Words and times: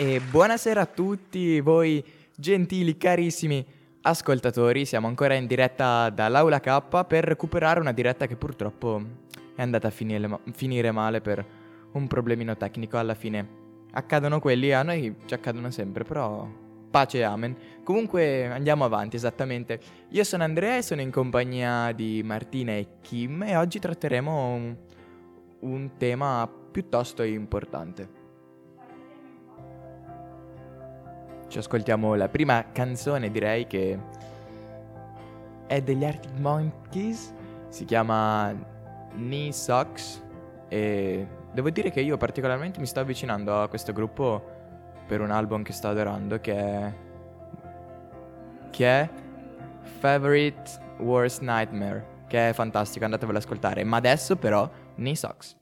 E 0.00 0.18
buonasera 0.18 0.80
a 0.80 0.86
tutti 0.86 1.60
voi 1.60 2.02
gentili, 2.34 2.96
carissimi 2.96 3.62
ascoltatori. 4.00 4.86
Siamo 4.86 5.08
ancora 5.08 5.34
in 5.34 5.46
diretta 5.46 6.08
dall'Aula 6.08 6.58
K 6.58 7.04
per 7.04 7.22
recuperare 7.22 7.80
una 7.80 7.92
diretta 7.92 8.26
che 8.26 8.34
purtroppo 8.34 9.02
è 9.54 9.60
andata 9.60 9.88
a 9.88 9.90
finire, 9.90 10.26
finire 10.54 10.90
male 10.90 11.20
per 11.20 11.44
un 11.92 12.06
problemino 12.06 12.56
tecnico. 12.56 12.96
Alla 12.96 13.12
fine 13.12 13.46
accadono 13.90 14.40
quelli, 14.40 14.72
a 14.72 14.82
noi 14.82 15.14
ci 15.26 15.34
accadono 15.34 15.70
sempre, 15.70 16.02
però 16.04 16.48
pace 16.90 17.18
e 17.18 17.22
amen. 17.24 17.54
Comunque 17.84 18.46
andiamo 18.46 18.86
avanti, 18.86 19.16
esattamente. 19.16 19.78
Io 20.12 20.24
sono 20.24 20.44
Andrea 20.44 20.78
e 20.78 20.82
sono 20.82 21.02
in 21.02 21.10
compagnia 21.10 21.92
di 21.92 22.22
Martina 22.24 22.72
e 22.72 22.86
Kim 23.02 23.42
e 23.42 23.54
oggi 23.54 23.78
tratteremo 23.78 24.54
un, 24.54 24.76
un 25.60 25.90
tema 25.98 26.50
piuttosto 26.70 27.22
importante. 27.22 28.19
Ci 31.50 31.58
ascoltiamo 31.58 32.14
la 32.14 32.28
prima 32.28 32.66
canzone, 32.70 33.28
direi 33.28 33.66
che 33.66 33.98
è 35.66 35.82
degli 35.82 36.04
Arctic 36.04 36.38
Monkeys, 36.38 37.34
si 37.70 37.84
chiama 37.84 38.54
Knee 39.14 39.50
Socks 39.50 40.22
e 40.68 41.26
devo 41.52 41.70
dire 41.70 41.90
che 41.90 42.02
io 42.02 42.16
particolarmente 42.16 42.78
mi 42.78 42.86
sto 42.86 43.00
avvicinando 43.00 43.62
a 43.62 43.68
questo 43.68 43.92
gruppo 43.92 44.40
per 45.08 45.20
un 45.20 45.32
album 45.32 45.64
che 45.64 45.72
sto 45.72 45.88
adorando 45.88 46.38
che 46.38 46.54
è 46.54 46.92
che 48.70 49.00
è 49.00 49.10
Favorite 49.98 50.70
Worst 50.98 51.40
Nightmare, 51.40 52.24
che 52.28 52.50
è 52.50 52.52
fantastico, 52.52 53.04
andatevelo 53.04 53.36
ad 53.36 53.42
ascoltare. 53.42 53.82
Ma 53.82 53.96
adesso 53.96 54.36
però 54.36 54.70
Knee 54.94 55.16
Socks. 55.16 55.59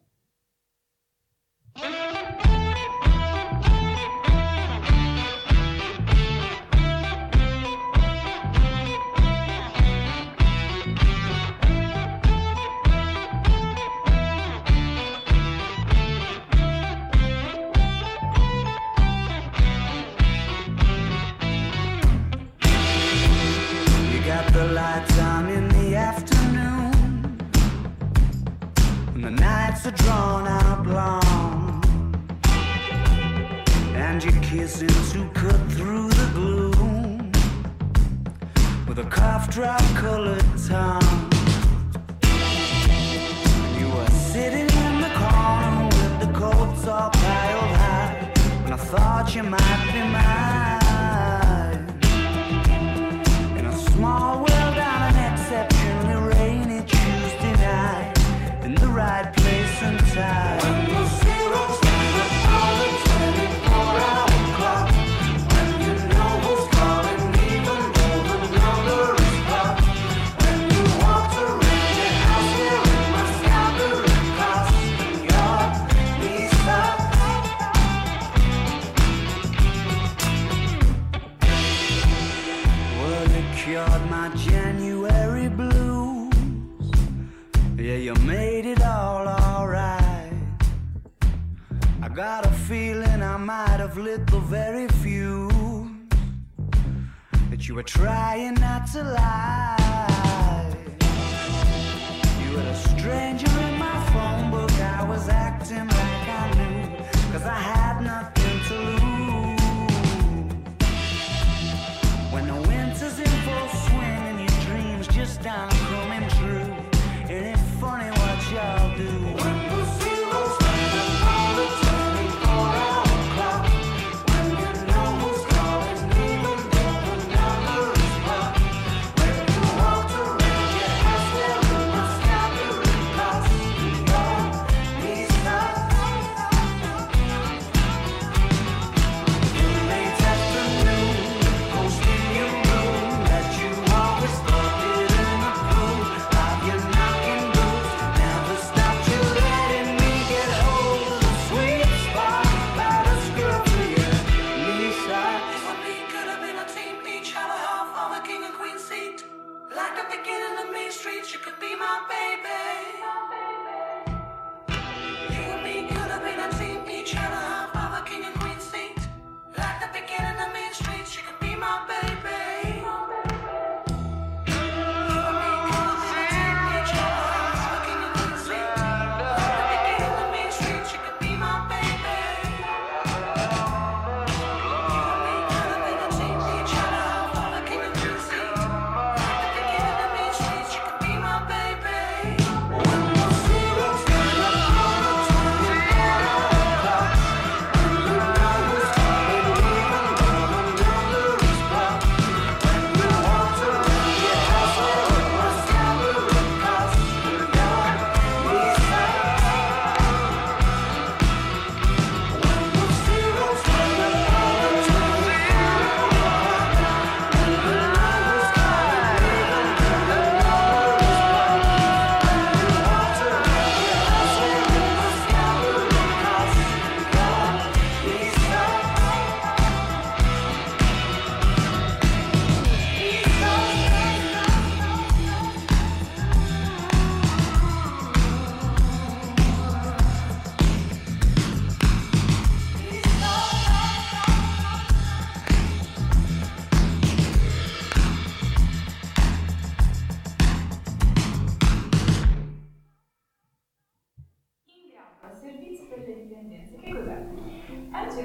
And 29.19 29.37
the 29.37 29.43
nights 29.43 29.85
are 29.85 29.91
drawn 29.91 30.47
out 30.47 30.87
long, 30.87 31.83
and 33.95 34.23
you're 34.23 34.43
kissing 34.43 34.87
to 34.87 35.29
cut 35.35 35.61
through 35.73 36.09
the 36.11 36.31
gloom 36.35 37.33
with 38.87 39.01
a 39.01 39.09
cough 39.11 39.51
drop 39.51 39.83
colored 39.97 40.45
tongue. 40.69 41.33
You 43.79 43.89
were 43.89 44.11
sitting 44.11 44.69
in 44.85 45.01
the 45.01 45.11
corner 45.17 45.87
with 45.87 46.21
the 46.21 46.33
coats 46.33 46.87
all 46.87 47.11
piled 47.11 47.77
high, 47.77 48.33
and 48.67 48.75
I 48.75 48.77
thought 48.77 49.35
you 49.35 49.43
might 49.43 49.91
be 49.93 50.01
mine. 50.13 50.78
Cured 83.69 84.11
my 84.11 84.29
January 84.35 85.49
blues. 85.49 86.91
Yeah, 87.77 87.99
you 88.07 88.15
made 88.37 88.65
it 88.65 88.83
all 88.83 89.29
alright. 89.29 90.33
I 92.03 92.09
got 92.09 92.47
a 92.47 92.51
feeling 92.69 93.21
I 93.35 93.37
might 93.37 93.81
have 93.85 93.99
lit 93.99 94.27
the 94.29 94.41
very 94.57 94.89
fuse 95.03 95.53
that 97.51 97.69
you 97.69 97.75
were 97.75 97.89
trying 97.99 98.55
not 98.55 98.87
to 98.95 99.03
lie. 99.03 100.75
You 102.41 102.57
were 102.57 102.69
a 102.77 102.79
stranger 102.93 103.53
in 103.67 103.75
my 103.87 103.99
phone 104.13 104.51
book. 104.51 104.73
I 105.01 105.05
was 105.13 105.29
acting 105.29 105.89
like 106.01 106.27
I 106.43 106.45
knew, 106.57 106.87
cause 107.33 107.45
I 107.45 107.59
had 107.69 107.78
down. 115.43 115.78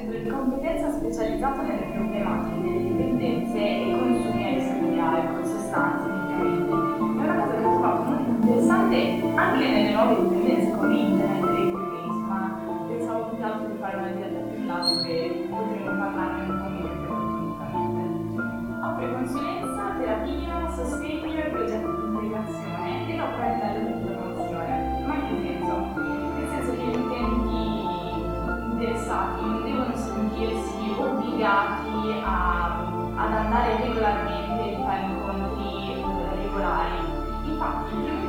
Centro 0.04 0.20
di 0.20 0.30
competenza 0.30 0.92
specializzato 0.92 1.62
nelle 1.62 1.86
problematiche 1.94 2.62
delle 2.62 2.84
dipendenze 2.84 3.58
e 3.58 3.96
consumi 3.98 4.44
a 4.44 4.50
rischio 4.50 4.88
di 4.90 5.00
alcol, 5.00 5.46
sostanze, 5.46 6.10
medicamenti. 6.10 6.72
È 6.72 7.24
una 7.24 7.36
cosa 7.36 7.54
che 7.54 7.66
ho 7.66 7.72
trovato 7.72 8.04
molto 8.04 8.30
interessante 8.30 9.22
anche 9.36 9.70
nelle 9.70 9.92
nuove 9.94 10.14
obbligati 31.44 32.22
a- 32.24 32.78
ad 33.16 33.34
andare 33.34 33.78
regolarmente 33.78 34.72
e 34.72 34.82
fare 34.82 35.02
incontri 35.02 35.92
eh, 35.92 36.36
regolari. 36.36 37.00
Infatti 37.44 38.23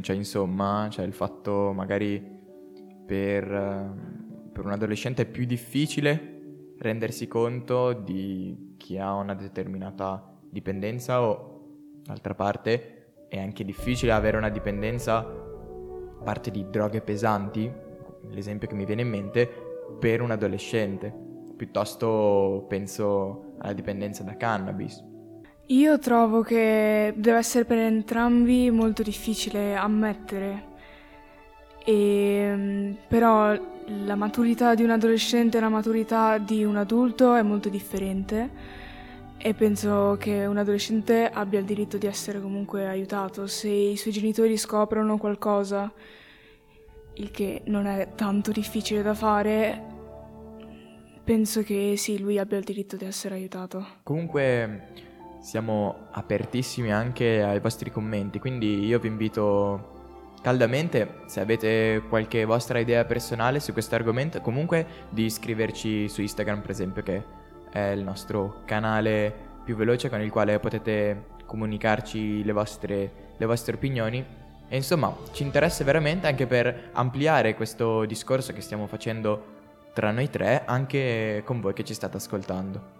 autodenuncia, 0.00 0.12
insomma, 0.12 0.88
cioè 0.90 1.04
il 1.04 1.12
fatto 1.12 1.72
magari 1.72 2.20
per, 3.06 3.44
per 4.52 4.64
un 4.64 4.72
adolescente 4.72 5.22
è 5.22 5.26
più 5.26 5.44
difficile 5.44 6.74
rendersi 6.78 7.28
conto 7.28 7.92
di 7.92 8.74
chi 8.78 8.96
ha 8.96 9.12
una 9.14 9.34
determinata 9.34 10.38
dipendenza 10.48 11.22
o 11.22 11.58
d'altra 12.02 12.34
parte 12.34 13.26
è 13.28 13.38
anche 13.38 13.64
difficile 13.64 14.12
avere 14.12 14.38
una 14.38 14.48
dipendenza 14.48 15.18
a 15.18 16.22
parte 16.24 16.50
di 16.50 16.66
droghe 16.68 17.00
pesanti, 17.00 17.70
l'esempio 18.30 18.66
che 18.66 18.74
mi 18.74 18.84
viene 18.84 19.02
in 19.02 19.08
mente, 19.08 19.48
per 19.98 20.20
un 20.20 20.30
adolescente. 20.30 21.14
Piuttosto 21.56 22.64
penso 22.68 23.54
alla 23.58 23.72
dipendenza 23.72 24.22
da 24.22 24.36
cannabis. 24.36 25.09
Io 25.70 26.00
trovo 26.00 26.42
che 26.42 27.14
deve 27.16 27.38
essere 27.38 27.64
per 27.64 27.78
entrambi 27.78 28.72
molto 28.72 29.04
difficile 29.04 29.76
ammettere, 29.76 30.64
e, 31.84 32.96
però 33.06 33.56
la 34.04 34.16
maturità 34.16 34.74
di 34.74 34.82
un 34.82 34.90
adolescente 34.90 35.58
e 35.58 35.60
la 35.60 35.68
maturità 35.68 36.38
di 36.38 36.64
un 36.64 36.76
adulto 36.76 37.34
è 37.34 37.42
molto 37.42 37.68
differente 37.68 38.50
e 39.38 39.54
penso 39.54 40.16
che 40.18 40.44
un 40.44 40.56
adolescente 40.56 41.30
abbia 41.32 41.60
il 41.60 41.64
diritto 41.64 41.98
di 41.98 42.08
essere 42.08 42.40
comunque 42.40 42.88
aiutato 42.88 43.46
se 43.46 43.68
i 43.68 43.96
suoi 43.96 44.12
genitori 44.12 44.56
scoprono 44.56 45.18
qualcosa, 45.18 45.92
il 47.14 47.30
che 47.30 47.62
non 47.66 47.86
è 47.86 48.08
tanto 48.16 48.50
difficile 48.50 49.02
da 49.02 49.14
fare, 49.14 49.80
penso 51.22 51.62
che 51.62 51.94
sì, 51.96 52.18
lui 52.18 52.38
abbia 52.40 52.58
il 52.58 52.64
diritto 52.64 52.96
di 52.96 53.04
essere 53.04 53.36
aiutato. 53.36 53.86
Comunque 54.02 55.08
siamo 55.40 56.06
apertissimi 56.10 56.92
anche 56.92 57.42
ai 57.42 57.60
vostri 57.60 57.90
commenti, 57.90 58.38
quindi 58.38 58.84
io 58.84 58.98
vi 58.98 59.08
invito 59.08 59.98
caldamente, 60.42 61.20
se 61.26 61.40
avete 61.40 62.02
qualche 62.08 62.44
vostra 62.44 62.78
idea 62.78 63.04
personale 63.04 63.60
su 63.60 63.72
questo 63.72 63.94
argomento, 63.94 64.40
comunque 64.40 64.86
di 65.10 65.24
iscriverci 65.24 66.08
su 66.08 66.20
Instagram 66.20 66.60
per 66.60 66.70
esempio, 66.70 67.02
che 67.02 67.24
è 67.70 67.90
il 67.90 68.02
nostro 68.02 68.62
canale 68.64 69.48
più 69.64 69.76
veloce 69.76 70.08
con 70.08 70.20
il 70.20 70.30
quale 70.30 70.58
potete 70.58 71.38
comunicarci 71.46 72.44
le 72.44 72.52
vostre, 72.52 73.12
le 73.36 73.46
vostre 73.46 73.74
opinioni. 73.74 74.24
E 74.68 74.76
insomma, 74.76 75.14
ci 75.32 75.42
interessa 75.42 75.82
veramente 75.82 76.26
anche 76.26 76.46
per 76.46 76.90
ampliare 76.92 77.54
questo 77.54 78.04
discorso 78.04 78.52
che 78.52 78.60
stiamo 78.60 78.86
facendo 78.86 79.58
tra 79.92 80.12
noi 80.12 80.30
tre, 80.30 80.62
anche 80.64 81.42
con 81.44 81.60
voi 81.60 81.72
che 81.72 81.84
ci 81.84 81.94
state 81.94 82.16
ascoltando. 82.18 82.99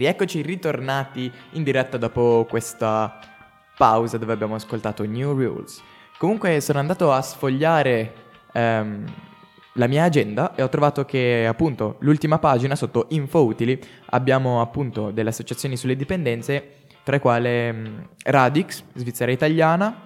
Rieccoci 0.00 0.40
ritornati 0.40 1.30
in 1.52 1.62
diretta 1.62 1.98
dopo 1.98 2.46
questa 2.48 3.18
pausa 3.76 4.16
dove 4.16 4.32
abbiamo 4.32 4.54
ascoltato 4.54 5.04
New 5.04 5.34
Rules. 5.34 5.82
Comunque 6.16 6.62
sono 6.62 6.78
andato 6.78 7.12
a 7.12 7.20
sfogliare 7.20 8.14
ehm, 8.50 9.04
la 9.74 9.86
mia 9.86 10.04
agenda 10.04 10.54
e 10.54 10.62
ho 10.62 10.70
trovato 10.70 11.04
che 11.04 11.44
appunto 11.46 11.96
l'ultima 12.00 12.38
pagina 12.38 12.76
sotto 12.76 13.08
info 13.10 13.44
utili 13.44 13.78
abbiamo 14.06 14.62
appunto 14.62 15.10
delle 15.10 15.28
associazioni 15.28 15.76
sulle 15.76 15.96
dipendenze 15.96 16.76
tra 17.02 17.16
le 17.16 17.20
quali 17.20 17.72
mm, 17.72 17.98
Radix, 18.24 18.82
Svizzera 18.94 19.30
Italiana 19.30 20.00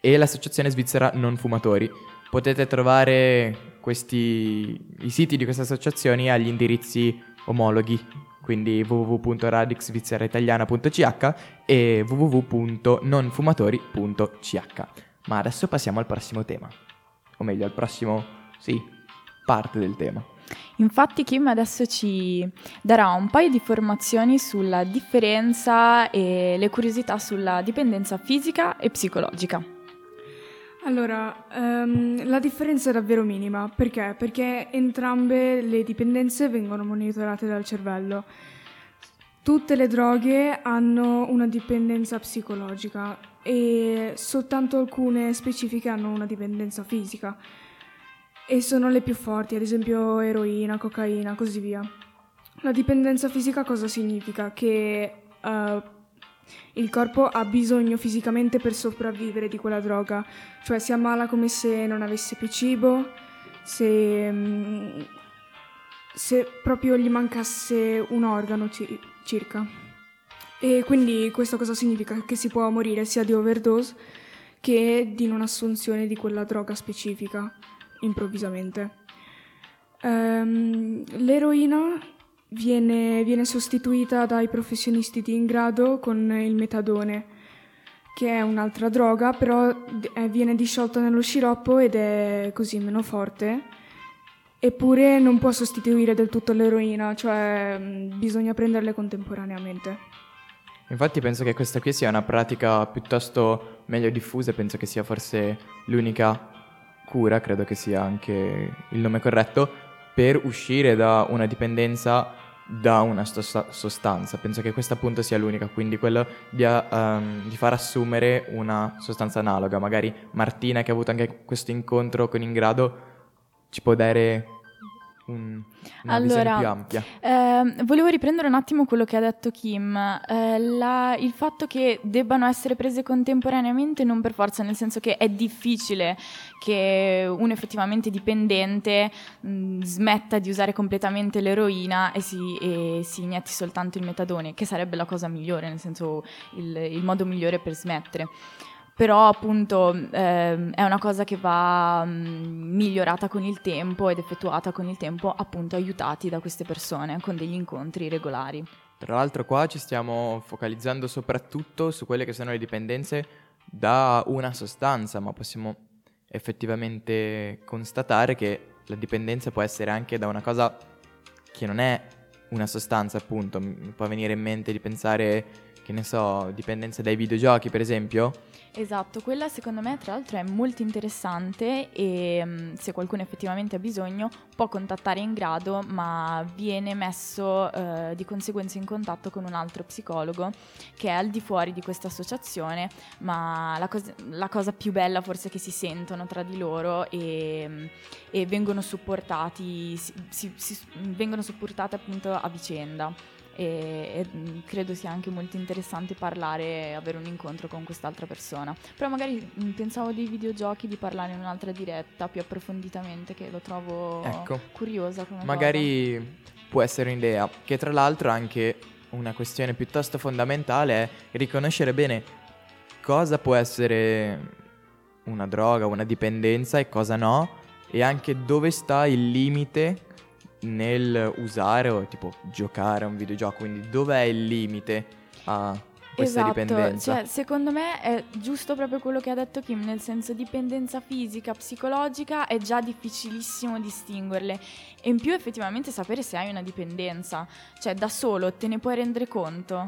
e 0.00 0.16
l'associazione 0.16 0.70
svizzera 0.70 1.10
non 1.14 1.36
fumatori. 1.36 1.90
Potete 2.30 2.66
trovare 2.66 3.76
questi, 3.80 4.96
i 5.00 5.10
siti 5.10 5.36
di 5.36 5.44
queste 5.44 5.62
associazioni 5.62 6.30
agli 6.30 6.46
indirizzi 6.46 7.22
omologhi, 7.44 8.26
quindi 8.48 8.82
www.radixsvizzeraitaliana.ch 8.88 11.34
e 11.66 12.02
www.nonfumatori.ch. 12.08 14.62
Ma 15.26 15.36
adesso 15.36 15.68
passiamo 15.68 15.98
al 15.98 16.06
prossimo 16.06 16.46
tema, 16.46 16.66
o 17.36 17.44
meglio 17.44 17.66
al 17.66 17.74
prossimo, 17.74 18.24
sì, 18.58 18.82
parte 19.44 19.78
del 19.78 19.96
tema. 19.96 20.24
Infatti 20.76 21.24
Kim 21.24 21.46
adesso 21.48 21.84
ci 21.84 22.50
darà 22.80 23.10
un 23.10 23.28
paio 23.28 23.50
di 23.50 23.60
formazioni 23.60 24.38
sulla 24.38 24.82
differenza 24.82 26.08
e 26.08 26.56
le 26.58 26.70
curiosità 26.70 27.18
sulla 27.18 27.60
dipendenza 27.60 28.16
fisica 28.16 28.78
e 28.78 28.88
psicologica. 28.88 29.62
Allora, 30.84 31.46
ehm, 31.50 32.26
la 32.28 32.38
differenza 32.38 32.90
è 32.90 32.92
davvero 32.92 33.22
minima. 33.22 33.70
Perché? 33.74 34.14
Perché 34.16 34.68
entrambe 34.70 35.60
le 35.60 35.82
dipendenze 35.82 36.48
vengono 36.48 36.84
monitorate 36.84 37.46
dal 37.46 37.64
cervello. 37.64 38.24
Tutte 39.42 39.76
le 39.76 39.86
droghe 39.86 40.60
hanno 40.62 41.26
una 41.30 41.46
dipendenza 41.46 42.18
psicologica 42.18 43.18
e 43.42 44.12
soltanto 44.16 44.78
alcune 44.78 45.32
specifiche 45.32 45.88
hanno 45.88 46.10
una 46.10 46.26
dipendenza 46.26 46.84
fisica. 46.84 47.36
E 48.46 48.60
sono 48.62 48.88
le 48.88 49.00
più 49.00 49.14
forti, 49.14 49.56
ad 49.56 49.62
esempio 49.62 50.20
eroina, 50.20 50.78
cocaina, 50.78 51.34
così 51.34 51.60
via. 51.60 51.80
La 52.62 52.72
dipendenza 52.72 53.28
fisica 53.28 53.64
cosa 53.64 53.88
significa? 53.88 54.52
Che 54.52 55.12
eh, 55.40 55.82
il 56.74 56.90
corpo 56.90 57.26
ha 57.26 57.44
bisogno 57.44 57.96
fisicamente 57.96 58.58
per 58.58 58.74
sopravvivere 58.74 59.48
di 59.48 59.56
quella 59.56 59.80
droga, 59.80 60.24
cioè 60.64 60.78
si 60.78 60.92
ammala 60.92 61.26
come 61.26 61.48
se 61.48 61.86
non 61.86 62.02
avesse 62.02 62.36
più 62.36 62.48
cibo, 62.48 63.08
se, 63.64 64.30
mm, 64.30 65.00
se 66.14 66.46
proprio 66.62 66.96
gli 66.96 67.08
mancasse 67.08 68.04
un 68.08 68.24
organo 68.24 68.70
ci- 68.70 68.98
circa. 69.24 69.66
E 70.60 70.82
quindi 70.84 71.30
questo 71.30 71.56
cosa 71.56 71.74
significa? 71.74 72.24
Che 72.24 72.34
si 72.34 72.48
può 72.48 72.68
morire 72.70 73.04
sia 73.04 73.22
di 73.22 73.32
overdose 73.32 73.94
che 74.60 75.12
di 75.14 75.26
non 75.26 75.40
assunzione 75.40 76.06
di 76.06 76.16
quella 76.16 76.44
droga 76.44 76.74
specifica 76.74 77.52
improvvisamente. 78.00 79.06
Ehm, 80.02 81.04
l'eroina 81.18 82.00
viene, 82.48 83.22
viene 83.24 83.44
sostituita 83.44 84.26
dai 84.26 84.48
professionisti 84.48 85.22
di 85.22 85.34
ingrado 85.34 85.98
con 85.98 86.30
il 86.32 86.54
metadone, 86.54 87.36
che 88.14 88.28
è 88.28 88.40
un'altra 88.40 88.88
droga, 88.88 89.32
però 89.32 89.68
eh, 90.14 90.28
viene 90.28 90.54
disciolta 90.54 91.00
nello 91.00 91.20
sciroppo 91.20 91.78
ed 91.78 91.94
è 91.94 92.50
così 92.54 92.78
meno 92.78 93.02
forte. 93.02 93.62
Eppure 94.58 95.20
non 95.20 95.38
può 95.38 95.52
sostituire 95.52 96.14
del 96.14 96.28
tutto 96.28 96.52
l'eroina, 96.52 97.14
cioè 97.14 97.78
mh, 97.78 98.18
bisogna 98.18 98.54
prenderle 98.54 98.92
contemporaneamente. 98.92 99.98
Infatti 100.88 101.20
penso 101.20 101.44
che 101.44 101.54
questa 101.54 101.80
qui 101.80 101.92
sia 101.92 102.08
una 102.08 102.22
pratica 102.22 102.84
piuttosto 102.86 103.82
meglio 103.86 104.10
diffusa, 104.10 104.52
penso 104.52 104.78
che 104.78 104.86
sia 104.86 105.04
forse 105.04 105.58
l'unica 105.84 106.48
cura, 107.04 107.40
credo 107.40 107.64
che 107.64 107.74
sia 107.74 108.02
anche 108.02 108.74
il 108.88 108.98
nome 108.98 109.20
corretto, 109.20 109.70
per 110.14 110.40
uscire 110.44 110.96
da 110.96 111.24
una 111.28 111.46
dipendenza 111.46 112.34
da 112.68 113.00
una 113.00 113.24
sostanza. 113.24 114.36
Penso 114.36 114.60
che 114.60 114.72
questa 114.72 114.94
appunto 114.94 115.22
sia 115.22 115.38
l'unica, 115.38 115.66
quindi 115.68 115.96
quello 115.98 116.26
di, 116.50 116.64
ehm, 116.64 117.48
di 117.48 117.56
far 117.56 117.72
assumere 117.72 118.44
una 118.50 118.96
sostanza 118.98 119.38
analoga. 119.40 119.78
Magari 119.78 120.14
Martina 120.32 120.82
che 120.82 120.90
ha 120.90 120.94
avuto 120.94 121.10
anche 121.10 121.44
questo 121.44 121.70
incontro 121.70 122.28
con 122.28 122.42
Ingrado 122.42 123.06
ci 123.70 123.80
può 123.80 123.94
dare 123.94 124.46
un- 125.26 125.62
Allora, 126.06 126.58
più 126.58 126.66
ampia. 126.66 127.04
Ehm, 127.20 127.84
volevo 127.84 128.08
riprendere 128.08 128.46
un 128.48 128.54
attimo 128.54 128.84
quello 128.84 129.04
che 129.04 129.16
ha 129.16 129.20
detto 129.20 129.50
Kim. 129.50 129.96
Eh, 129.96 130.58
la- 130.58 131.16
il 131.18 131.32
fatto 131.32 131.66
che 131.66 131.98
debbano 132.02 132.46
essere 132.46 132.76
prese 132.76 133.02
contemporaneamente 133.02 134.04
non 134.04 134.20
per 134.20 134.32
forza, 134.32 134.62
nel 134.62 134.76
senso 134.76 135.00
che 135.00 135.16
è 135.16 135.28
difficile 135.28 136.16
che 136.62 137.26
un 137.28 137.50
effettivamente 137.50 138.10
dipendente 138.10 139.10
mh, 139.40 139.82
smetta 139.82 140.38
di 140.38 140.50
usare 140.50 140.72
completamente 140.72 141.40
l'eroina 141.40 142.12
e 142.12 142.20
si, 142.20 142.38
e 142.60 143.00
si 143.04 143.22
inietti 143.22 143.50
soltanto 143.52 143.98
il 143.98 144.04
metadone, 144.04 144.54
che 144.54 144.64
sarebbe 144.64 144.96
la 144.96 145.04
cosa 145.04 145.28
migliore, 145.28 145.68
nel 145.68 145.78
senso 145.78 146.24
il, 146.56 146.76
il 146.76 147.02
modo 147.02 147.24
migliore 147.24 147.58
per 147.58 147.74
smettere. 147.74 148.28
Però 148.98 149.28
appunto 149.28 149.92
ehm, 149.92 150.72
è 150.72 150.82
una 150.82 150.98
cosa 150.98 151.22
che 151.22 151.36
va 151.36 152.04
mh, 152.04 152.10
migliorata 152.10 153.28
con 153.28 153.44
il 153.44 153.60
tempo 153.60 154.08
ed 154.08 154.18
effettuata 154.18 154.72
con 154.72 154.88
il 154.88 154.96
tempo 154.96 155.30
appunto 155.30 155.76
aiutati 155.76 156.28
da 156.28 156.40
queste 156.40 156.64
persone 156.64 157.20
con 157.20 157.36
degli 157.36 157.52
incontri 157.52 158.08
regolari. 158.08 158.64
Tra 158.98 159.14
l'altro 159.14 159.44
qua 159.44 159.66
ci 159.66 159.78
stiamo 159.78 160.42
focalizzando 160.44 161.06
soprattutto 161.06 161.92
su 161.92 162.06
quelle 162.06 162.24
che 162.24 162.32
sono 162.32 162.50
le 162.50 162.58
dipendenze 162.58 163.24
da 163.64 164.24
una 164.26 164.52
sostanza, 164.52 165.20
ma 165.20 165.32
possiamo 165.32 165.76
effettivamente 166.28 167.60
constatare 167.64 168.34
che 168.34 168.74
la 168.86 168.96
dipendenza 168.96 169.52
può 169.52 169.62
essere 169.62 169.92
anche 169.92 170.18
da 170.18 170.26
una 170.26 170.42
cosa 170.42 170.76
che 171.52 171.66
non 171.66 171.78
è 171.78 172.04
una 172.50 172.66
sostanza, 172.66 173.18
appunto. 173.18 173.60
Mi 173.60 173.92
può 173.94 174.08
venire 174.08 174.32
in 174.32 174.40
mente 174.40 174.72
di 174.72 174.80
pensare, 174.80 175.44
che 175.88 175.94
ne 175.94 176.04
so, 176.04 176.50
dipendenza 176.54 177.00
dai 177.00 177.16
videogiochi, 177.16 177.70
per 177.70 177.80
esempio. 177.80 178.30
Esatto, 178.74 179.22
quella 179.22 179.48
secondo 179.48 179.80
me 179.80 179.96
tra 179.96 180.12
l'altro 180.12 180.36
è 180.36 180.42
molto 180.42 180.82
interessante 180.82 181.90
e 181.92 182.44
mh, 182.44 182.74
se 182.74 182.92
qualcuno 182.92 183.22
effettivamente 183.22 183.76
ha 183.76 183.78
bisogno 183.78 184.28
può 184.54 184.68
contattare 184.68 185.20
in 185.20 185.32
grado, 185.32 185.80
ma 185.88 186.44
viene 186.54 186.92
messo 186.92 187.72
eh, 187.72 188.12
di 188.14 188.26
conseguenza 188.26 188.76
in 188.76 188.84
contatto 188.84 189.30
con 189.30 189.44
un 189.46 189.54
altro 189.54 189.82
psicologo 189.82 190.50
che 190.94 191.08
è 191.08 191.12
al 191.12 191.30
di 191.30 191.40
fuori 191.40 191.72
di 191.72 191.80
questa 191.80 192.08
associazione, 192.08 192.90
ma 193.20 193.76
la, 193.78 193.88
cos- 193.88 194.12
la 194.28 194.50
cosa 194.50 194.72
più 194.72 194.92
bella 194.92 195.22
forse 195.22 195.48
è 195.48 195.50
che 195.50 195.58
si 195.58 195.70
sentono 195.70 196.26
tra 196.26 196.42
di 196.42 196.58
loro 196.58 197.10
e, 197.10 197.66
mh, 197.66 197.88
e 198.30 198.44
vengono 198.44 198.82
supportati, 198.82 199.96
si- 199.96 200.12
si- 200.28 200.52
si- 200.54 200.78
vengono 200.98 201.40
supportate 201.40 201.96
appunto 201.96 202.30
a 202.30 202.48
vicenda 202.50 203.10
e, 203.58 204.24
e, 204.32 204.36
mh, 204.36 204.62
credo 204.66 204.94
sia 204.94 205.10
anche 205.10 205.30
molto 205.30 205.56
interessante 205.56 206.14
parlare 206.14 206.94
avere 206.94 207.18
un 207.18 207.26
incontro 207.26 207.66
con 207.66 207.82
quest'altra 207.82 208.24
persona. 208.24 208.72
Però 208.96 209.10
magari 209.10 209.50
mh, 209.52 209.70
pensavo 209.70 210.12
dei 210.12 210.28
videogiochi 210.28 210.86
di 210.86 210.94
parlare 210.94 211.32
in 211.32 211.40
un'altra 211.40 211.72
diretta 211.72 212.28
più 212.28 212.40
approfonditamente 212.40 213.34
che 213.34 213.48
lo 213.50 213.58
trovo 213.58 214.22
Ecco. 214.22 214.60
curiosa 214.70 215.26
Magari 215.42 216.38
può 216.68 216.82
essere 216.82 217.10
un'idea, 217.10 217.50
che 217.64 217.76
tra 217.76 217.90
l'altro 217.90 218.30
anche 218.30 218.76
una 219.10 219.32
questione 219.32 219.74
piuttosto 219.74 220.18
fondamentale 220.18 221.02
è 221.02 221.08
riconoscere 221.32 221.92
bene 221.92 222.22
cosa 223.02 223.38
può 223.38 223.56
essere 223.56 224.38
una 225.24 225.48
droga, 225.48 225.86
una 225.86 226.04
dipendenza 226.04 226.78
e 226.78 226.88
cosa 226.88 227.16
no, 227.16 227.48
e 227.90 228.02
anche 228.02 228.44
dove 228.44 228.70
sta 228.70 229.06
il 229.06 229.30
limite 229.30 230.06
nel 230.60 231.32
usare 231.36 231.88
o 231.88 232.06
tipo 232.06 232.32
giocare 232.44 233.04
a 233.04 233.08
un 233.08 233.16
videogioco, 233.16 233.58
quindi 233.58 233.88
dov'è 233.88 234.20
il 234.20 234.46
limite 234.46 235.06
a 235.44 235.78
questa 236.18 236.40
esatto, 236.40 236.48
dipendenza? 236.48 237.14
cioè 237.14 237.24
secondo 237.26 237.70
me 237.70 238.00
è 238.00 238.24
giusto 238.32 238.74
proprio 238.74 238.98
quello 238.98 239.20
che 239.20 239.30
ha 239.30 239.34
detto 239.34 239.60
Kim, 239.60 239.84
nel 239.84 240.00
senso 240.00 240.32
dipendenza 240.32 241.00
fisica, 241.00 241.52
psicologica 241.52 242.46
è 242.48 242.58
già 242.58 242.80
difficilissimo 242.80 243.78
distinguerle 243.78 244.58
e 245.00 245.08
in 245.08 245.20
più 245.20 245.32
effettivamente 245.32 245.92
sapere 245.92 246.22
se 246.22 246.36
hai 246.36 246.50
una 246.50 246.62
dipendenza, 246.62 247.46
cioè 247.80 247.94
da 247.94 248.08
solo 248.08 248.52
te 248.52 248.66
ne 248.66 248.78
puoi 248.78 248.96
rendere 248.96 249.28
conto. 249.28 249.86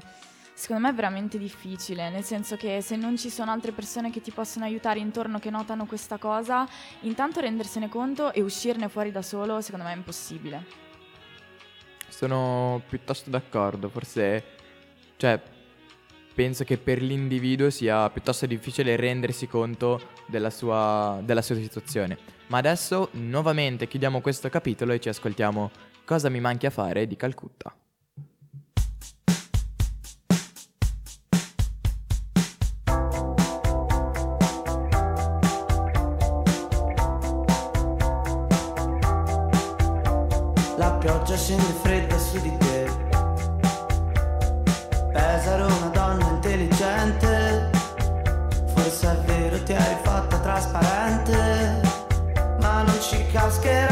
Secondo 0.60 0.82
me 0.82 0.90
è 0.90 0.94
veramente 0.94 1.38
difficile, 1.38 2.10
nel 2.10 2.22
senso 2.22 2.56
che 2.56 2.82
se 2.82 2.94
non 2.94 3.16
ci 3.16 3.30
sono 3.30 3.50
altre 3.50 3.72
persone 3.72 4.10
che 4.10 4.20
ti 4.20 4.30
possono 4.30 4.66
aiutare 4.66 4.98
intorno 4.98 5.38
che 5.38 5.48
notano 5.48 5.86
questa 5.86 6.18
cosa, 6.18 6.68
intanto 7.00 7.40
rendersene 7.40 7.88
conto 7.88 8.30
e 8.34 8.42
uscirne 8.42 8.90
fuori 8.90 9.10
da 9.10 9.22
solo, 9.22 9.62
secondo 9.62 9.86
me 9.86 9.94
è 9.94 9.96
impossibile. 9.96 10.66
Sono 12.08 12.82
piuttosto 12.86 13.30
d'accordo, 13.30 13.88
forse, 13.88 14.44
cioè, 15.16 15.40
penso 16.34 16.64
che 16.64 16.76
per 16.76 17.00
l'individuo 17.00 17.70
sia 17.70 18.10
piuttosto 18.10 18.44
difficile 18.44 18.96
rendersi 18.96 19.48
conto 19.48 20.08
della 20.26 20.50
sua, 20.50 21.20
della 21.24 21.40
sua 21.40 21.54
situazione. 21.54 22.18
Ma 22.48 22.58
adesso 22.58 23.08
nuovamente 23.12 23.88
chiudiamo 23.88 24.20
questo 24.20 24.50
capitolo 24.50 24.92
e 24.92 25.00
ci 25.00 25.08
ascoltiamo 25.08 25.70
Cosa 26.04 26.28
mi 26.28 26.40
manchi 26.40 26.66
a 26.66 26.70
fare 26.70 27.06
di 27.06 27.16
Calcutta. 27.16 27.74
Scende 41.50 41.72
fredda 41.82 42.16
su 42.16 42.40
di 42.40 42.56
te. 42.58 42.86
Pesaro 45.12 45.66
una 45.66 45.90
donna 45.92 46.28
intelligente. 46.28 47.70
Forse 48.74 49.10
è 49.10 49.16
vero 49.24 49.60
ti 49.64 49.72
hai 49.72 49.96
fatta 50.02 50.38
trasparente. 50.38 51.80
Ma 52.60 52.82
non 52.82 53.00
ci 53.00 53.26
cascherai 53.32 53.89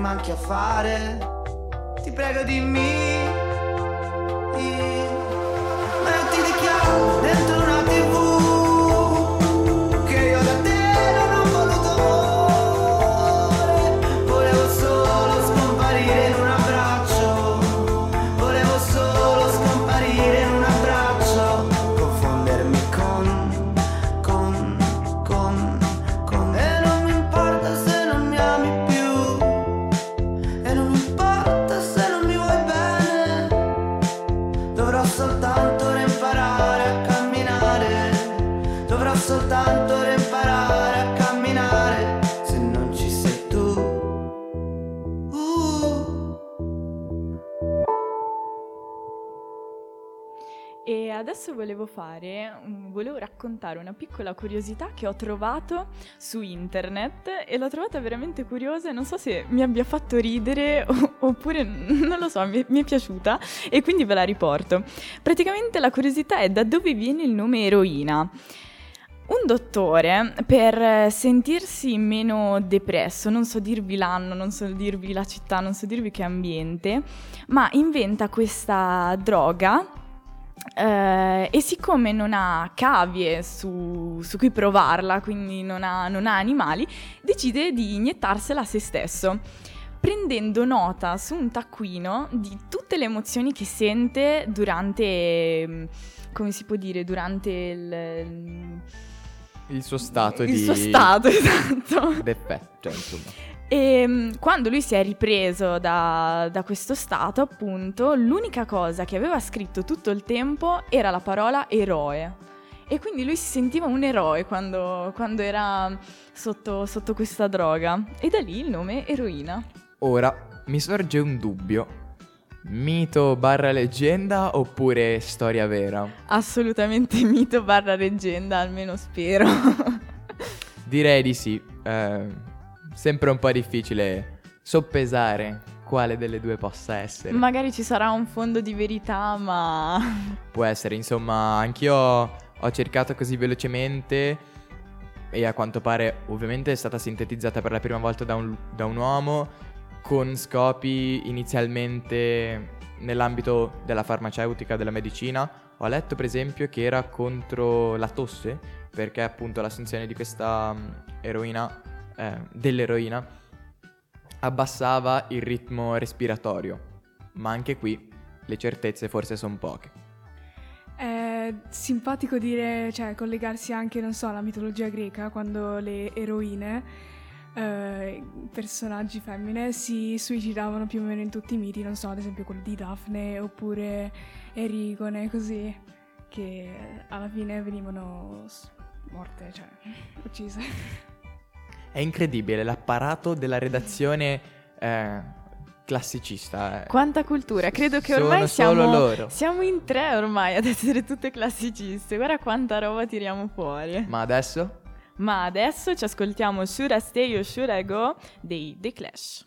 manchi 0.00 0.30
a 0.30 0.36
fare. 0.36 1.18
Ti 2.02 2.10
prego 2.10 2.42
dimmi. 2.42 2.89
Fare, 51.92 52.52
un- 52.64 52.92
volevo 52.92 53.18
raccontare 53.18 53.78
una 53.78 53.92
piccola 53.92 54.34
curiosità 54.34 54.90
che 54.94 55.06
ho 55.06 55.14
trovato 55.16 55.88
su 56.16 56.40
internet 56.40 57.44
e 57.46 57.58
l'ho 57.58 57.68
trovata 57.68 57.98
veramente 58.00 58.44
curiosa 58.44 58.90
e 58.90 58.92
non 58.92 59.04
so 59.04 59.16
se 59.16 59.44
mi 59.48 59.62
abbia 59.62 59.84
fatto 59.84 60.16
ridere 60.18 60.86
oppure 61.20 61.64
non 61.64 62.18
lo 62.18 62.28
so, 62.28 62.46
mi, 62.46 62.64
mi 62.68 62.80
è 62.80 62.84
piaciuta 62.84 63.38
e 63.68 63.82
quindi 63.82 64.04
ve 64.04 64.14
la 64.14 64.22
riporto. 64.22 64.84
Praticamente 65.22 65.80
la 65.80 65.90
curiosità 65.90 66.38
è 66.38 66.48
da 66.48 66.62
dove 66.64 66.94
viene 66.94 67.22
il 67.22 67.32
nome 67.32 67.64
eroina. 67.64 68.30
Un 69.30 69.46
dottore, 69.46 70.34
per 70.44 71.12
sentirsi 71.12 71.96
meno 71.98 72.60
depresso, 72.60 73.30
non 73.30 73.44
so 73.44 73.60
dirvi 73.60 73.94
l'anno, 73.94 74.34
non 74.34 74.50
so 74.50 74.66
dirvi 74.66 75.12
la 75.12 75.22
città, 75.22 75.60
non 75.60 75.72
so 75.72 75.86
dirvi 75.86 76.10
che 76.10 76.24
ambiente, 76.24 77.00
ma 77.46 77.68
inventa 77.72 78.28
questa 78.28 79.16
droga 79.22 79.99
eh, 80.74 81.48
e 81.50 81.60
siccome 81.60 82.12
non 82.12 82.32
ha 82.32 82.72
cavie 82.74 83.42
su, 83.42 84.20
su 84.22 84.36
cui 84.36 84.50
provarla, 84.50 85.20
quindi 85.20 85.62
non 85.62 85.82
ha, 85.82 86.08
non 86.08 86.26
ha 86.26 86.36
animali, 86.36 86.86
decide 87.22 87.72
di 87.72 87.94
iniettarsela 87.94 88.60
a 88.60 88.64
se 88.64 88.78
stesso, 88.78 89.40
prendendo 89.98 90.64
nota 90.64 91.16
su 91.16 91.34
un 91.34 91.50
taccuino 91.50 92.28
di 92.32 92.56
tutte 92.68 92.96
le 92.96 93.04
emozioni 93.04 93.52
che 93.52 93.64
sente 93.64 94.46
durante, 94.48 95.66
mm, 95.66 95.84
come 96.32 96.50
si 96.50 96.64
può 96.64 96.76
dire, 96.76 97.04
durante 97.04 97.50
il, 97.50 98.80
Il 99.68 99.82
suo 99.82 99.98
stato 99.98 100.42
il 100.42 100.50
di... 100.50 100.64
suo 100.64 100.74
stato, 100.74 101.28
esatto. 101.28 102.22
d'effetto, 102.22 102.78
cioè 102.80 102.92
insomma. 102.92 103.49
E 103.72 104.04
mm, 104.04 104.30
quando 104.40 104.68
lui 104.68 104.82
si 104.82 104.96
è 104.96 105.02
ripreso 105.04 105.78
da, 105.78 106.48
da 106.50 106.64
questo 106.64 106.96
stato, 106.96 107.40
appunto, 107.40 108.14
l'unica 108.14 108.64
cosa 108.64 109.04
che 109.04 109.14
aveva 109.14 109.38
scritto 109.38 109.84
tutto 109.84 110.10
il 110.10 110.24
tempo 110.24 110.82
era 110.88 111.10
la 111.10 111.20
parola 111.20 111.70
eroe. 111.70 112.34
E 112.88 112.98
quindi 112.98 113.22
lui 113.24 113.36
si 113.36 113.46
sentiva 113.46 113.86
un 113.86 114.02
eroe 114.02 114.44
quando, 114.44 115.12
quando 115.14 115.42
era 115.42 115.96
sotto, 116.32 116.84
sotto 116.84 117.14
questa 117.14 117.46
droga. 117.46 118.02
E 118.18 118.28
da 118.28 118.40
lì 118.40 118.58
il 118.58 118.70
nome 118.70 119.06
eroina. 119.06 119.62
Ora 120.00 120.48
mi 120.66 120.80
sorge 120.80 121.20
un 121.20 121.38
dubbio. 121.38 121.86
Mito 122.62 123.36
barra 123.36 123.70
leggenda 123.70 124.56
oppure 124.56 125.20
storia 125.20 125.68
vera? 125.68 126.08
Assolutamente 126.26 127.22
mito 127.22 127.62
barra 127.62 127.94
leggenda, 127.94 128.58
almeno 128.58 128.96
spero. 128.96 129.46
Direi 130.82 131.22
di 131.22 131.34
sì. 131.34 131.62
Eh, 131.84 132.49
sempre 132.94 133.30
un 133.30 133.38
po' 133.38 133.52
difficile 133.52 134.40
soppesare 134.62 135.62
quale 135.84 136.16
delle 136.16 136.40
due 136.40 136.56
possa 136.56 136.96
essere. 136.96 137.32
Magari 137.32 137.72
ci 137.72 137.82
sarà 137.82 138.10
un 138.10 138.26
fondo 138.26 138.60
di 138.60 138.74
verità, 138.74 139.36
ma 139.36 139.98
Può 140.50 140.64
essere, 140.64 140.94
insomma, 140.94 141.58
anch'io 141.58 141.94
ho 141.94 142.70
cercato 142.70 143.14
così 143.14 143.36
velocemente 143.36 144.38
e 145.30 145.44
a 145.44 145.54
quanto 145.54 145.80
pare 145.80 146.22
ovviamente 146.26 146.72
è 146.72 146.74
stata 146.74 146.98
sintetizzata 146.98 147.60
per 147.60 147.72
la 147.72 147.80
prima 147.80 147.98
volta 147.98 148.24
da 148.24 148.34
un, 148.34 148.56
da 148.74 148.84
un 148.84 148.96
uomo 148.96 149.48
con 150.02 150.36
scopi 150.36 151.28
inizialmente 151.28 152.78
nell'ambito 153.00 153.80
della 153.84 154.02
farmaceutica, 154.02 154.76
della 154.76 154.90
medicina. 154.90 155.50
Ho 155.78 155.86
letto 155.86 156.14
per 156.14 156.24
esempio 156.24 156.68
che 156.68 156.82
era 156.82 157.04
contro 157.04 157.96
la 157.96 158.08
tosse, 158.08 158.58
perché 158.90 159.22
appunto 159.22 159.60
l'assunzione 159.60 160.06
di 160.06 160.14
questa 160.14 160.72
mm, 160.74 160.88
eroina, 161.22 161.80
eh, 162.20 162.38
dell'eroina, 162.52 163.26
abbassava 164.40 165.24
il 165.30 165.40
ritmo 165.40 165.96
respiratorio. 165.96 166.88
Ma 167.32 167.50
anche 167.50 167.78
qui 167.78 168.08
le 168.44 168.56
certezze 168.58 169.08
forse 169.08 169.36
sono 169.36 169.56
poche. 169.56 169.90
È 170.94 171.54
simpatico 171.70 172.36
dire, 172.36 172.92
cioè, 172.92 173.14
collegarsi 173.14 173.72
anche, 173.72 174.02
non 174.02 174.12
so, 174.12 174.28
alla 174.28 174.42
mitologia 174.42 174.88
greca, 174.88 175.30
quando 175.30 175.78
le 175.78 176.14
eroine, 176.14 176.84
eh, 177.54 178.22
personaggi 178.52 179.18
femmine, 179.20 179.72
si 179.72 180.18
suicidavano 180.18 180.86
più 180.86 181.00
o 181.00 181.04
meno 181.04 181.22
in 181.22 181.30
tutti 181.30 181.54
i 181.54 181.56
miti, 181.56 181.82
non 181.82 181.96
so, 181.96 182.10
ad 182.10 182.18
esempio 182.18 182.44
quello 182.44 182.60
di 182.62 182.74
Daphne 182.74 183.38
oppure 183.38 184.12
Erigone, 184.52 185.30
così, 185.30 185.74
che 186.28 187.04
alla 187.08 187.30
fine 187.30 187.62
venivano 187.62 188.44
morte, 189.10 189.50
cioè, 189.54 189.68
uccise. 190.22 191.19
È 191.92 191.98
incredibile 191.98 192.62
l'apparato 192.62 193.34
della 193.34 193.58
redazione 193.58 194.40
eh, 194.78 195.20
classicista. 195.84 196.84
eh. 196.84 196.86
quanta 196.86 197.24
cultura. 197.24 197.70
Credo 197.70 198.00
che 198.00 198.12
Sono 198.12 198.26
ormai 198.26 198.48
solo 198.48 198.80
siamo, 198.82 198.92
loro. 198.98 199.28
siamo 199.28 199.62
in 199.62 199.84
tre 199.84 200.14
ormai 200.14 200.54
ad 200.56 200.66
essere 200.66 201.02
tutte 201.04 201.30
classiciste. 201.30 202.16
Guarda 202.16 202.38
quanta 202.38 202.78
roba 202.78 203.06
tiriamo 203.06 203.48
fuori. 203.48 204.04
Ma 204.08 204.20
adesso? 204.20 204.78
Ma 205.16 205.44
adesso 205.44 205.94
ci 205.94 206.04
ascoltiamo 206.04 206.64
I 206.94 207.00
Stay 207.00 207.42
Should 207.42 207.68
I 207.70 207.84
Go 207.84 208.16
dei 208.40 208.76
The 208.80 208.92
Clash. 208.92 209.46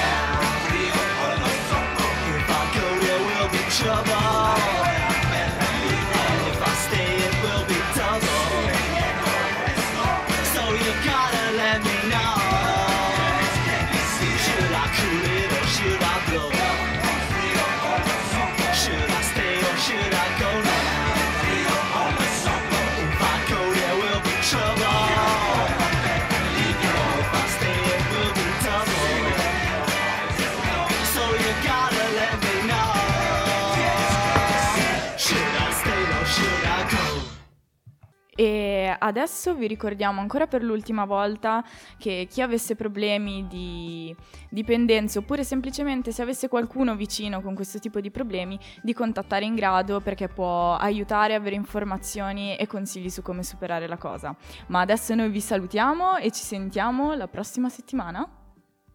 Adesso 39.11 39.53
vi 39.53 39.67
ricordiamo 39.67 40.19
ancora 40.21 40.47
per 40.47 40.63
l'ultima 40.63 41.05
volta 41.05 41.63
che 41.97 42.27
chi 42.29 42.41
avesse 42.41 42.75
problemi 42.75 43.45
di 43.47 44.15
dipendenze 44.49 45.19
oppure 45.19 45.43
semplicemente 45.43 46.11
se 46.11 46.21
avesse 46.21 46.47
qualcuno 46.47 46.95
vicino 46.95 47.41
con 47.41 47.53
questo 47.53 47.79
tipo 47.79 47.99
di 47.99 48.09
problemi 48.09 48.59
di 48.81 48.93
contattare 48.93 49.45
in 49.45 49.55
grado 49.55 49.99
perché 50.01 50.27
può 50.27 50.75
aiutare, 50.75 51.35
avere 51.35 51.55
informazioni 51.55 52.55
e 52.55 52.65
consigli 52.67 53.09
su 53.09 53.21
come 53.21 53.43
superare 53.43 53.87
la 53.87 53.97
cosa. 53.97 54.35
Ma 54.67 54.79
adesso 54.79 55.13
noi 55.13 55.29
vi 55.29 55.41
salutiamo 55.41 56.17
e 56.17 56.31
ci 56.31 56.43
sentiamo 56.43 57.13
la 57.13 57.27
prossima 57.27 57.69
settimana. 57.69 58.27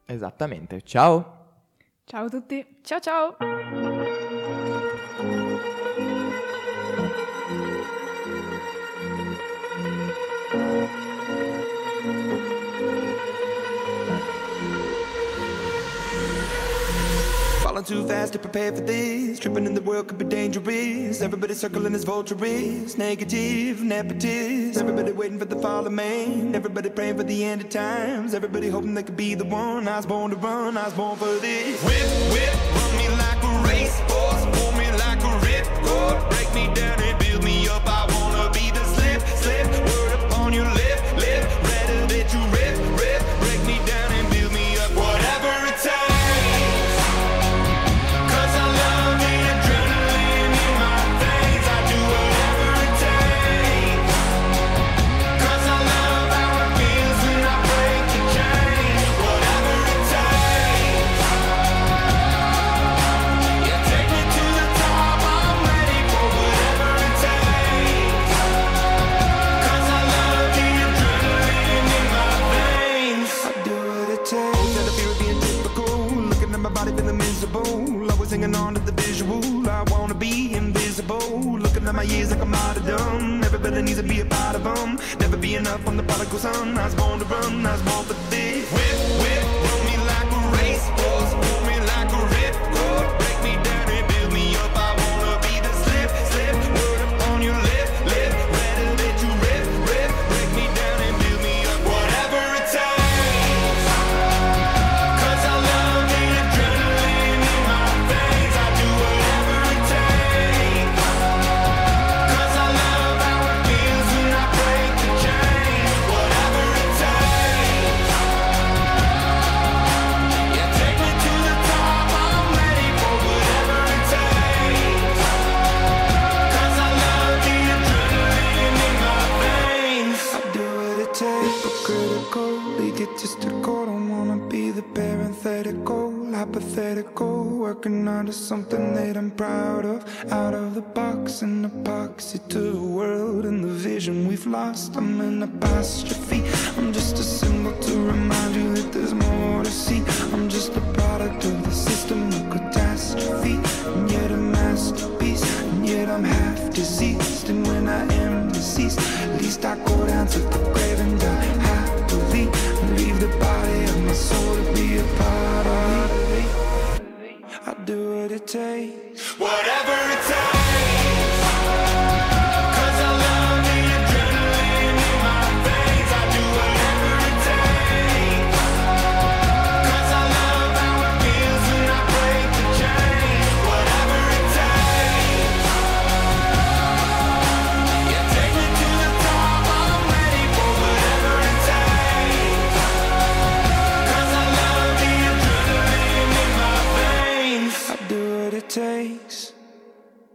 Esattamente. 0.05 0.83
Ciao. 0.83 1.35
Ciao 2.05 2.25
a 2.25 2.29
tutti! 2.29 2.79
Ciao 2.83 3.01
ciao! 3.01 4.06
too 17.87 18.05
fast 18.09 18.33
to 18.33 18.39
prepare 18.39 18.73
for 18.73 18.81
this. 18.81 19.39
Tripping 19.39 19.65
in 19.65 19.75
the 19.75 19.81
world 19.81 20.09
could 20.09 20.19
be 20.19 20.25
dangerous. 20.25 21.23
Everybody 21.23 21.55
circling 21.55 21.95
as 21.95 22.03
vultures. 22.03 22.99
Negative, 22.99 23.79
nepotist. 23.79 24.77
Everybody 24.77 25.13
waiting 25.13 25.39
for 25.39 25.45
the 25.45 25.57
fall 25.57 25.87
of 25.87 25.93
man. 25.93 26.55
Everybody 26.55 26.91
praying 26.91 27.17
for 27.17 27.23
the 27.23 27.45
end 27.45 27.63
of 27.63 27.69
times. 27.69 28.35
Everybody 28.35 28.69
hoping 28.69 28.95
they 28.95 29.05
could 29.05 29.17
be 29.17 29.37
the 29.37 29.45
one. 29.45 29.87
I 29.87 29.97
was 29.97 30.07
born 30.07 30.33
to 30.33 30.37
run, 30.37 30.77
I 30.77 30.87
was 30.87 30.95
born 30.95 31.17
for 31.17 31.37
this. 31.37 31.83
Whip, 31.85 32.33
whip, 32.33 32.75
run 32.75 32.97
me 32.97 33.09
like 33.09 33.46